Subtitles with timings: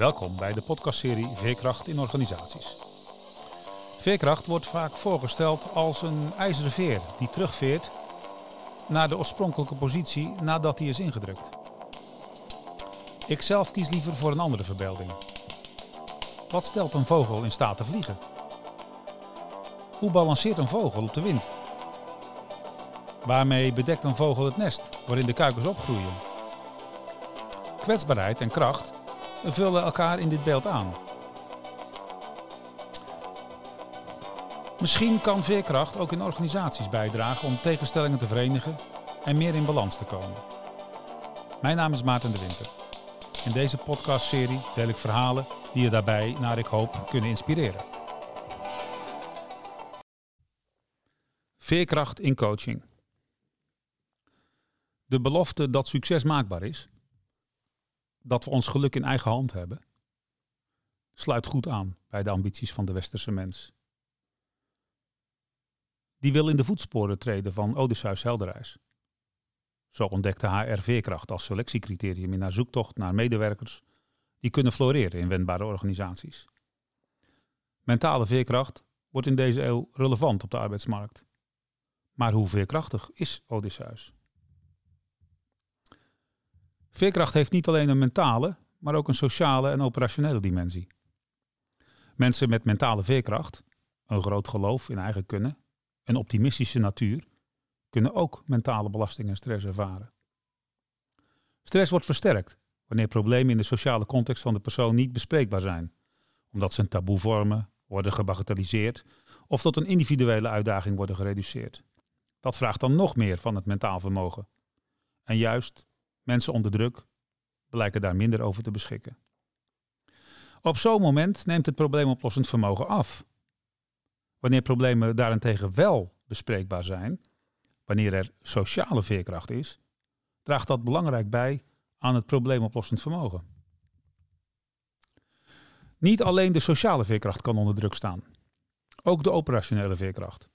[0.00, 2.76] Welkom bij de podcastserie Veerkracht in organisaties.
[3.98, 7.90] Veerkracht wordt vaak voorgesteld als een ijzeren veer die terugveert
[8.86, 11.48] naar de oorspronkelijke positie nadat die is ingedrukt.
[13.26, 15.10] Ik zelf kies liever voor een andere verbeelding.
[16.50, 18.18] Wat stelt een vogel in staat te vliegen?
[19.98, 21.48] Hoe balanceert een vogel op de wind?
[23.24, 26.14] Waarmee bedekt een vogel het nest waarin de kuikens opgroeien?
[27.80, 28.98] Kwetsbaarheid en kracht
[29.44, 30.92] vullen elkaar in dit beeld aan.
[34.80, 38.76] Misschien kan veerkracht ook in organisaties bijdragen om tegenstellingen te verenigen
[39.24, 40.36] en meer in balans te komen.
[41.62, 42.66] Mijn naam is Maarten de Winter.
[43.44, 47.80] In deze podcastserie deel ik verhalen die je daarbij, naar ik hoop, kunnen inspireren.
[51.58, 52.82] Veerkracht in coaching.
[55.04, 56.88] De belofte dat succes maakbaar is,
[58.22, 59.82] dat we ons geluk in eigen hand hebben,
[61.14, 63.72] sluit goed aan bij de ambities van de westerse mens.
[66.18, 68.78] Die wil in de voetsporen treden van Odysseus Helderreis.
[69.90, 73.82] Zo ontdekte HR veerkracht als selectiecriterium in haar zoektocht naar medewerkers
[74.40, 76.46] die kunnen floreren in wendbare organisaties.
[77.80, 81.24] Mentale veerkracht wordt in deze eeuw relevant op de arbeidsmarkt.
[82.12, 84.12] Maar hoe veerkrachtig is Odysseus?
[86.90, 90.86] Veerkracht heeft niet alleen een mentale, maar ook een sociale en operationele dimensie.
[92.14, 93.64] Mensen met mentale veerkracht,
[94.06, 95.58] een groot geloof in eigen kunnen,
[96.04, 97.24] een optimistische natuur,
[97.88, 100.12] kunnen ook mentale belasting en stress ervaren.
[101.62, 105.92] Stress wordt versterkt wanneer problemen in de sociale context van de persoon niet bespreekbaar zijn,
[106.52, 109.04] omdat ze een taboe vormen, worden gebagatelliseerd
[109.46, 111.82] of tot een individuele uitdaging worden gereduceerd.
[112.40, 114.48] Dat vraagt dan nog meer van het mentaal vermogen.
[115.24, 115.86] En juist
[116.30, 117.06] mensen onder druk
[117.68, 119.16] blijken daar minder over te beschikken.
[120.62, 123.24] Op zo'n moment neemt het probleemoplossend vermogen af.
[124.38, 127.20] Wanneer problemen daarentegen wel bespreekbaar zijn,
[127.84, 129.80] wanneer er sociale veerkracht is,
[130.42, 131.62] draagt dat belangrijk bij
[131.98, 133.42] aan het probleemoplossend vermogen.
[135.98, 138.24] Niet alleen de sociale veerkracht kan onder druk staan,
[139.02, 140.48] ook de operationele veerkracht.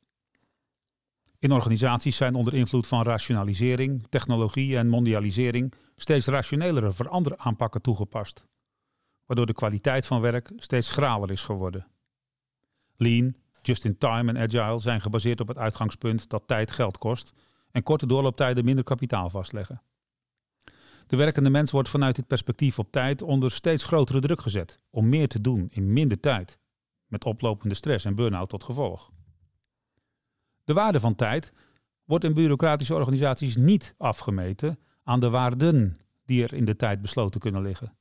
[1.39, 8.45] In organisaties zijn onder invloed van rationalisering, technologie en mondialisering steeds rationelere veranderaanpakken toegepast,
[9.25, 11.87] waardoor de kwaliteit van werk steeds schraler is geworden.
[12.95, 17.33] Lean, just-in-time en agile zijn gebaseerd op het uitgangspunt dat tijd geld kost
[17.71, 19.81] en korte doorlooptijden minder kapitaal vastleggen.
[21.07, 25.09] De werkende mens wordt vanuit dit perspectief op tijd onder steeds grotere druk gezet om
[25.09, 26.57] meer te doen in minder tijd,
[27.07, 29.11] met oplopende stress en burn-out tot gevolg.
[30.65, 31.53] De waarde van tijd
[32.03, 37.39] wordt in bureaucratische organisaties niet afgemeten aan de waarden die er in de tijd besloten
[37.39, 37.97] kunnen liggen.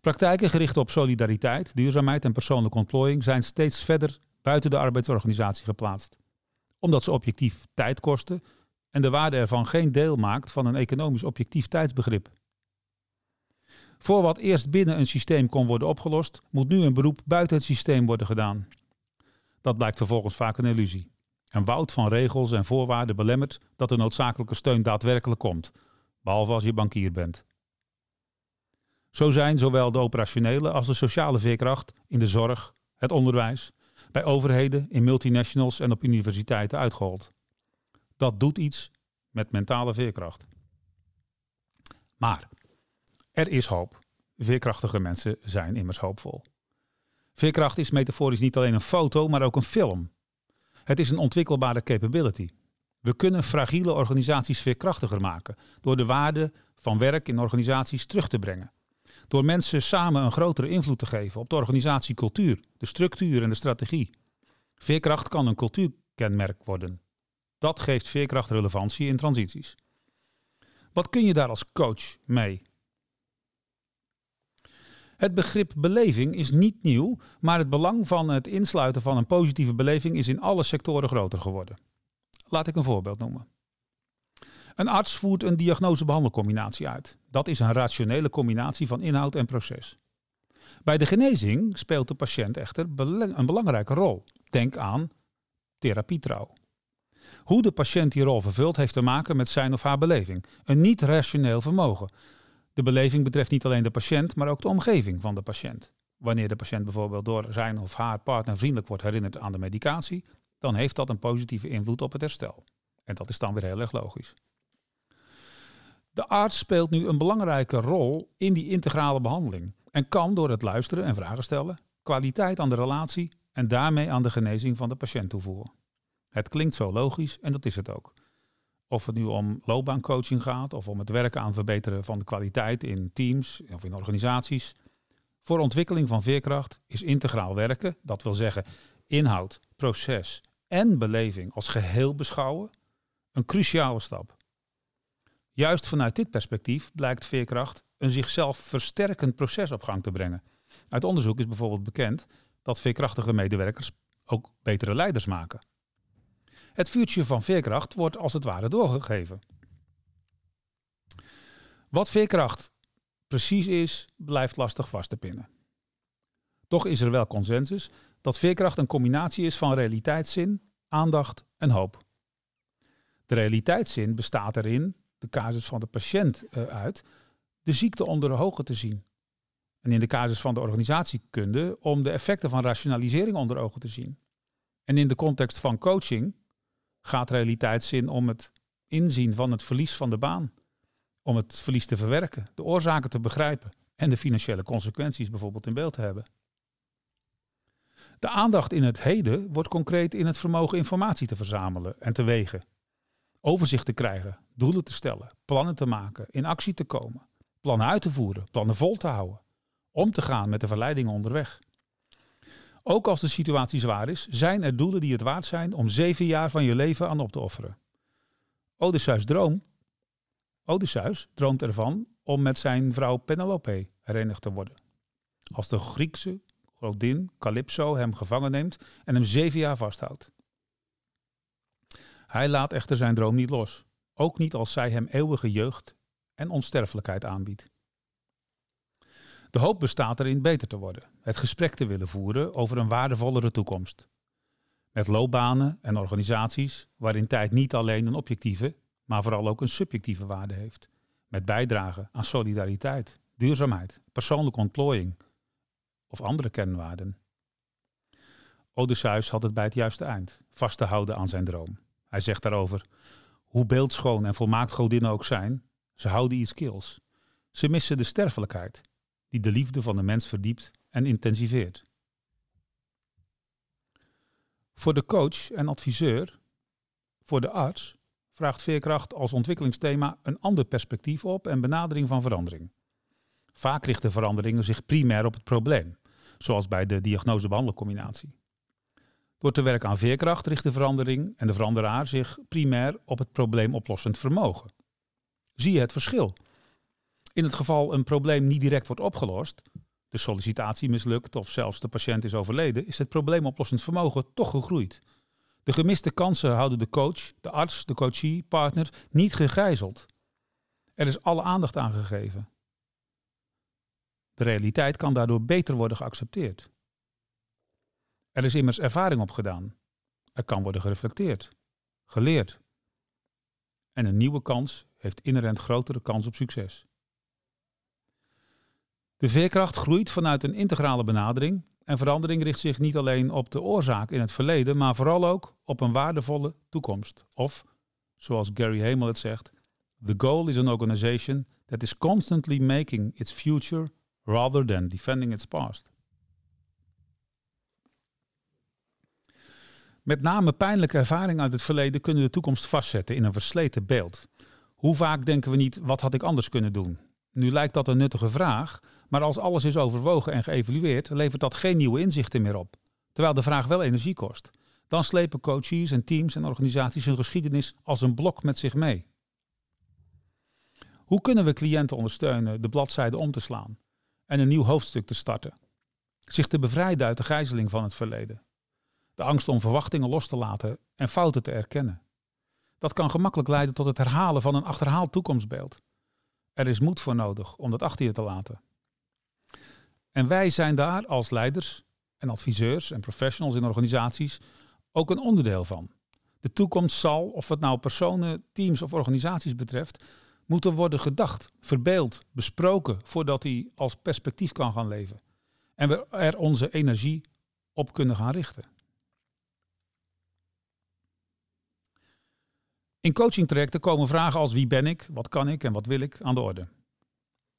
[0.00, 6.16] Praktijken gericht op solidariteit, duurzaamheid en persoonlijke ontplooiing zijn steeds verder buiten de arbeidsorganisatie geplaatst,
[6.78, 8.42] omdat ze objectief tijd kosten
[8.90, 12.28] en de waarde ervan geen deel maakt van een economisch objectief tijdsbegrip.
[13.98, 17.64] Voor wat eerst binnen een systeem kon worden opgelost, moet nu een beroep buiten het
[17.64, 18.68] systeem worden gedaan.
[19.60, 21.10] Dat blijkt vervolgens vaak een illusie.
[21.48, 25.72] Een woud van regels en voorwaarden belemmert dat de noodzakelijke steun daadwerkelijk komt,
[26.22, 27.44] behalve als je bankier bent.
[29.10, 33.72] Zo zijn zowel de operationele als de sociale veerkracht in de zorg, het onderwijs,
[34.12, 37.32] bij overheden, in multinationals en op universiteiten uitgehold.
[38.16, 38.90] Dat doet iets
[39.30, 40.46] met mentale veerkracht.
[42.16, 42.48] Maar
[43.32, 43.98] er is hoop.
[44.36, 46.42] Veerkrachtige mensen zijn immers hoopvol.
[47.34, 50.10] Veerkracht is metaforisch niet alleen een foto, maar ook een film.
[50.84, 52.48] Het is een ontwikkelbare capability.
[53.00, 58.38] We kunnen fragiele organisaties veerkrachtiger maken door de waarde van werk in organisaties terug te
[58.38, 58.72] brengen.
[59.28, 63.54] Door mensen samen een grotere invloed te geven op de organisatiecultuur, de structuur en de
[63.54, 64.10] strategie.
[64.74, 67.00] Veerkracht kan een cultuurkenmerk worden.
[67.58, 69.76] Dat geeft veerkracht relevantie in transities.
[70.92, 72.62] Wat kun je daar als coach mee?
[75.20, 79.74] Het begrip beleving is niet nieuw, maar het belang van het insluiten van een positieve
[79.74, 81.78] beleving is in alle sectoren groter geworden.
[82.48, 83.46] Laat ik een voorbeeld noemen.
[84.74, 87.18] Een arts voert een diagnose-behandelcombinatie uit.
[87.30, 89.98] Dat is een rationele combinatie van inhoud en proces.
[90.82, 94.24] Bij de genezing speelt de patiënt echter een belangrijke rol.
[94.50, 95.10] Denk aan
[95.78, 96.52] therapietrouw.
[97.44, 100.44] Hoe de patiënt die rol vervult heeft te maken met zijn of haar beleving.
[100.64, 102.10] Een niet-rationeel vermogen.
[102.80, 105.90] De beleving betreft niet alleen de patiënt, maar ook de omgeving van de patiënt.
[106.16, 110.24] Wanneer de patiënt bijvoorbeeld door zijn of haar partner vriendelijk wordt herinnerd aan de medicatie,
[110.58, 112.64] dan heeft dat een positieve invloed op het herstel.
[113.04, 114.34] En dat is dan weer heel erg logisch.
[116.10, 120.62] De arts speelt nu een belangrijke rol in die integrale behandeling en kan door het
[120.62, 124.96] luisteren en vragen stellen kwaliteit aan de relatie en daarmee aan de genezing van de
[124.96, 125.72] patiënt toevoegen.
[126.28, 128.12] Het klinkt zo logisch en dat is het ook.
[128.92, 132.84] Of het nu om loopbaancoaching gaat of om het werken aan verbeteren van de kwaliteit
[132.84, 134.74] in teams of in organisaties.
[135.42, 138.64] Voor ontwikkeling van veerkracht is integraal werken, dat wil zeggen
[139.06, 142.70] inhoud, proces en beleving als geheel beschouwen,
[143.32, 144.36] een cruciale stap.
[145.52, 150.42] Juist vanuit dit perspectief blijkt veerkracht een zichzelf versterkend proces op gang te brengen.
[150.88, 152.26] Uit onderzoek is bijvoorbeeld bekend
[152.62, 153.90] dat veerkrachtige medewerkers
[154.24, 155.60] ook betere leiders maken.
[156.72, 159.40] Het vuurtje van veerkracht wordt als het ware doorgegeven.
[161.88, 162.72] Wat veerkracht
[163.26, 165.48] precies is, blijft lastig vast te pinnen.
[166.68, 167.90] Toch is er wel consensus
[168.20, 172.04] dat veerkracht een combinatie is van realiteitszin, aandacht en hoop.
[173.26, 177.02] De realiteitszin bestaat erin, de casus van de patiënt uh, uit,
[177.62, 179.04] de ziekte onder ogen te zien.
[179.80, 183.88] En in de casus van de organisatiekunde om de effecten van rationalisering onder ogen te
[183.88, 184.18] zien.
[184.84, 186.34] En in de context van coaching
[187.10, 188.52] gaat realiteitszin om het
[188.88, 190.52] inzien van het verlies van de baan.
[191.22, 195.74] Om het verlies te verwerken, de oorzaken te begrijpen en de financiële consequenties bijvoorbeeld in
[195.74, 196.24] beeld te hebben.
[198.18, 202.22] De aandacht in het heden wordt concreet in het vermogen informatie te verzamelen en te
[202.22, 202.62] wegen.
[203.40, 207.28] Overzicht te krijgen, doelen te stellen, plannen te maken, in actie te komen,
[207.60, 209.40] plannen uit te voeren, plannen vol te houden,
[209.90, 211.60] om te gaan met de verleidingen onderweg.
[212.82, 216.24] Ook als de situatie zwaar is, zijn er doelen die het waard zijn om zeven
[216.24, 217.78] jaar van je leven aan op te offeren.
[218.76, 219.62] Odysseus droom.
[220.64, 224.74] Odysseus droomt ervan om met zijn vrouw Penelope herenigd te worden.
[225.54, 226.40] Als de Griekse
[226.74, 230.32] godin Calypso hem gevangen neemt en hem zeven jaar vasthoudt.
[232.26, 233.84] Hij laat echter zijn droom niet los,
[234.14, 235.94] ook niet als zij hem eeuwige jeugd
[236.34, 237.70] en onsterfelijkheid aanbiedt.
[239.50, 243.50] De hoop bestaat erin beter te worden, het gesprek te willen voeren over een waardevollere
[243.50, 244.08] toekomst.
[244.90, 250.26] Met loopbanen en organisaties waarin tijd niet alleen een objectieve, maar vooral ook een subjectieve
[250.26, 250.88] waarde heeft.
[251.28, 255.16] Met bijdrage aan solidariteit, duurzaamheid, persoonlijke ontplooiing
[256.06, 257.18] of andere kernwaarden.
[258.74, 261.78] Odysseus had het bij het juiste eind, vast te houden aan zijn droom.
[262.08, 262.84] Hij zegt daarover:
[263.46, 265.64] Hoe beeldschoon en volmaakt godinnen ook zijn,
[265.94, 267.00] ze houden iets kils.
[267.50, 268.80] Ze missen de sterfelijkheid,
[269.30, 271.86] die de liefde van de mens verdiept en intensiveert.
[274.74, 276.38] Voor de coach en adviseur,
[277.24, 277.96] voor de arts,
[278.32, 282.70] vraagt veerkracht als ontwikkelingsthema een ander perspectief op en benadering van verandering.
[283.52, 285.96] Vaak richten veranderingen zich primair op het probleem,
[286.38, 288.34] zoals bij de diagnose-behandelcombinatie.
[289.38, 293.32] Door te werken aan veerkracht richt de verandering en de veranderaar zich primair op het
[293.32, 294.72] probleemoplossend vermogen.
[295.54, 296.32] Zie je het verschil?
[297.40, 299.62] In het geval een probleem niet direct wordt opgelost,
[300.08, 305.02] de sollicitatie mislukt of zelfs de patiënt is overleden, is het probleemoplossend vermogen toch gegroeid.
[305.62, 310.06] De gemiste kansen houden de coach, de arts, de coachie, partner niet gegijzeld.
[310.94, 312.48] Er is alle aandacht aan gegeven.
[314.34, 316.70] De realiteit kan daardoor beter worden geaccepteerd.
[318.32, 319.76] Er is immers ervaring opgedaan.
[320.32, 321.48] Er kan worden gereflecteerd,
[322.04, 322.60] geleerd.
[323.92, 326.88] En een nieuwe kans heeft inherent grotere kans op succes.
[329.20, 333.60] De veerkracht groeit vanuit een integrale benadering en verandering richt zich niet alleen op de
[333.60, 337.24] oorzaak in het verleden, maar vooral ook op een waardevolle toekomst.
[337.34, 337.64] Of,
[338.16, 339.50] zoals Gary Hamel het zegt,
[340.04, 343.90] the goal is an organization that is constantly making its future
[344.24, 345.90] rather than defending its past.
[350.02, 354.26] Met name pijnlijke ervaringen uit het verleden kunnen de toekomst vastzetten in een versleten beeld.
[354.74, 357.09] Hoe vaak denken we niet, wat had ik anders kunnen doen?
[357.32, 361.54] Nu lijkt dat een nuttige vraag, maar als alles is overwogen en geëvalueerd, levert dat
[361.54, 362.76] geen nieuwe inzichten meer op.
[363.12, 364.50] Terwijl de vraag wel energie kost.
[364.88, 369.06] Dan slepen coaches en teams en organisaties hun geschiedenis als een blok met zich mee.
[370.96, 373.78] Hoe kunnen we cliënten ondersteunen de bladzijde om te slaan
[374.26, 375.58] en een nieuw hoofdstuk te starten?
[376.20, 378.42] Zich te bevrijden uit de gijzeling van het verleden.
[379.14, 382.02] De angst om verwachtingen los te laten en fouten te erkennen.
[382.78, 385.82] Dat kan gemakkelijk leiden tot het herhalen van een achterhaald toekomstbeeld.
[386.52, 388.60] Er is moed voor nodig om dat achter je te laten.
[390.12, 391.84] En wij zijn daar als leiders
[392.18, 394.40] en adviseurs en professionals in organisaties
[394.92, 395.90] ook een onderdeel van.
[396.40, 400.04] De toekomst zal, of het nou personen, teams of organisaties betreft,
[400.46, 405.20] moeten worden gedacht, verbeeld, besproken voordat die als perspectief kan gaan leven.
[405.74, 407.20] En we er onze energie
[407.72, 408.64] op kunnen gaan richten.
[413.00, 416.22] In coachingtrajecten komen vragen als wie ben ik, wat kan ik en wat wil ik
[416.22, 416.68] aan de orde.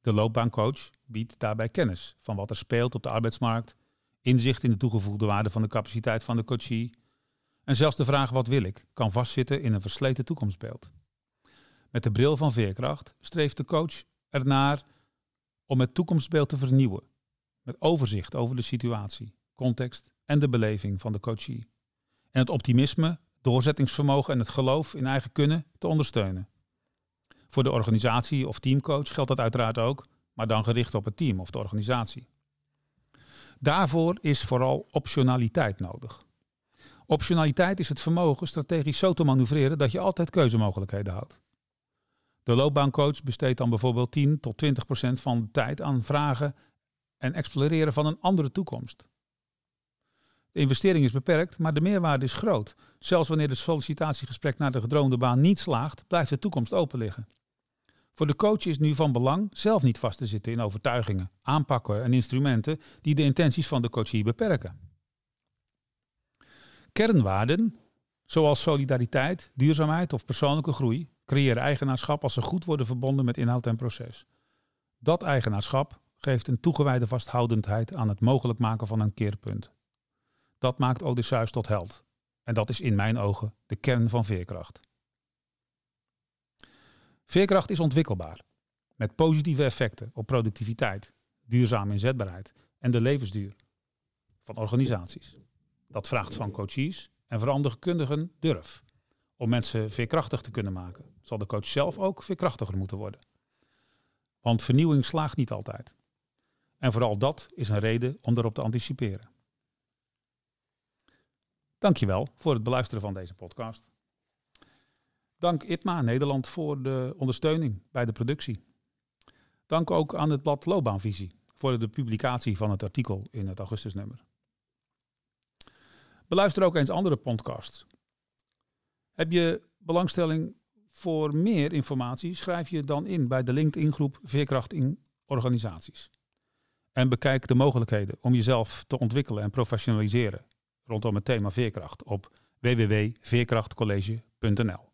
[0.01, 3.75] De loopbaancoach biedt daarbij kennis van wat er speelt op de arbeidsmarkt,
[4.21, 6.89] inzicht in de toegevoegde waarde van de capaciteit van de coachie
[7.63, 10.91] en zelfs de vraag wat wil ik kan vastzitten in een versleten toekomstbeeld.
[11.89, 14.83] Met de bril van veerkracht streeft de coach ernaar
[15.65, 17.03] om het toekomstbeeld te vernieuwen,
[17.61, 21.67] met overzicht over de situatie, context en de beleving van de coachie.
[22.31, 26.49] En het optimisme, doorzettingsvermogen en het geloof in eigen kunnen te ondersteunen.
[27.47, 31.39] Voor de organisatie of teamcoach geldt dat uiteraard ook, maar dan gericht op het team
[31.39, 32.27] of de organisatie.
[33.59, 36.25] Daarvoor is vooral optionaliteit nodig.
[37.05, 41.39] Optionaliteit is het vermogen strategisch zo te manoeuvreren dat je altijd keuzemogelijkheden houdt.
[42.43, 46.55] De loopbaancoach besteedt dan bijvoorbeeld 10 tot 20 procent van de tijd aan vragen
[47.17, 49.07] en exploreren van een andere toekomst.
[50.51, 52.75] De investering is beperkt, maar de meerwaarde is groot.
[52.99, 57.27] Zelfs wanneer het sollicitatiegesprek naar de gedroomde baan niet slaagt, blijft de toekomst open liggen.
[58.13, 62.03] Voor de coach is nu van belang zelf niet vast te zitten in overtuigingen, aanpakken
[62.03, 64.79] en instrumenten die de intenties van de coachie beperken.
[66.91, 67.77] Kernwaarden,
[68.25, 73.67] zoals solidariteit, duurzaamheid of persoonlijke groei, creëren eigenaarschap als ze goed worden verbonden met inhoud
[73.67, 74.25] en proces.
[74.99, 79.71] Dat eigenaarschap geeft een toegewijde vasthoudendheid aan het mogelijk maken van een keerpunt.
[80.61, 82.03] Dat maakt Odysseus tot held.
[82.43, 84.79] En dat is in mijn ogen de kern van veerkracht.
[87.25, 88.41] Veerkracht is ontwikkelbaar,
[88.95, 91.13] met positieve effecten op productiviteit,
[91.45, 93.55] duurzame inzetbaarheid en de levensduur
[94.43, 95.37] van organisaties.
[95.87, 98.83] Dat vraagt van coaches en veranderkundigen durf
[99.35, 101.05] om mensen veerkrachtig te kunnen maken.
[101.21, 103.21] Zal de coach zelf ook veerkrachtiger moeten worden.
[104.39, 105.93] Want vernieuwing slaagt niet altijd.
[106.77, 109.29] En vooral dat is een reden om erop te anticiperen.
[111.81, 113.89] Dankjewel voor het beluisteren van deze podcast.
[115.37, 118.63] Dank ITMA Nederland voor de ondersteuning bij de productie.
[119.65, 124.23] Dank ook aan het blad Loopbaanvisie voor de publicatie van het artikel in het augustusnummer.
[126.27, 127.85] Beluister ook eens andere podcasts.
[129.13, 130.55] Heb je belangstelling
[130.91, 132.33] voor meer informatie?
[132.33, 136.09] Schrijf je dan in bij de LinkedIn-groep Veerkracht in Organisaties.
[136.91, 140.45] En bekijk de mogelijkheden om jezelf te ontwikkelen en professionaliseren
[140.85, 144.90] rondom het thema veerkracht op www.veerkrachtcollege.nl.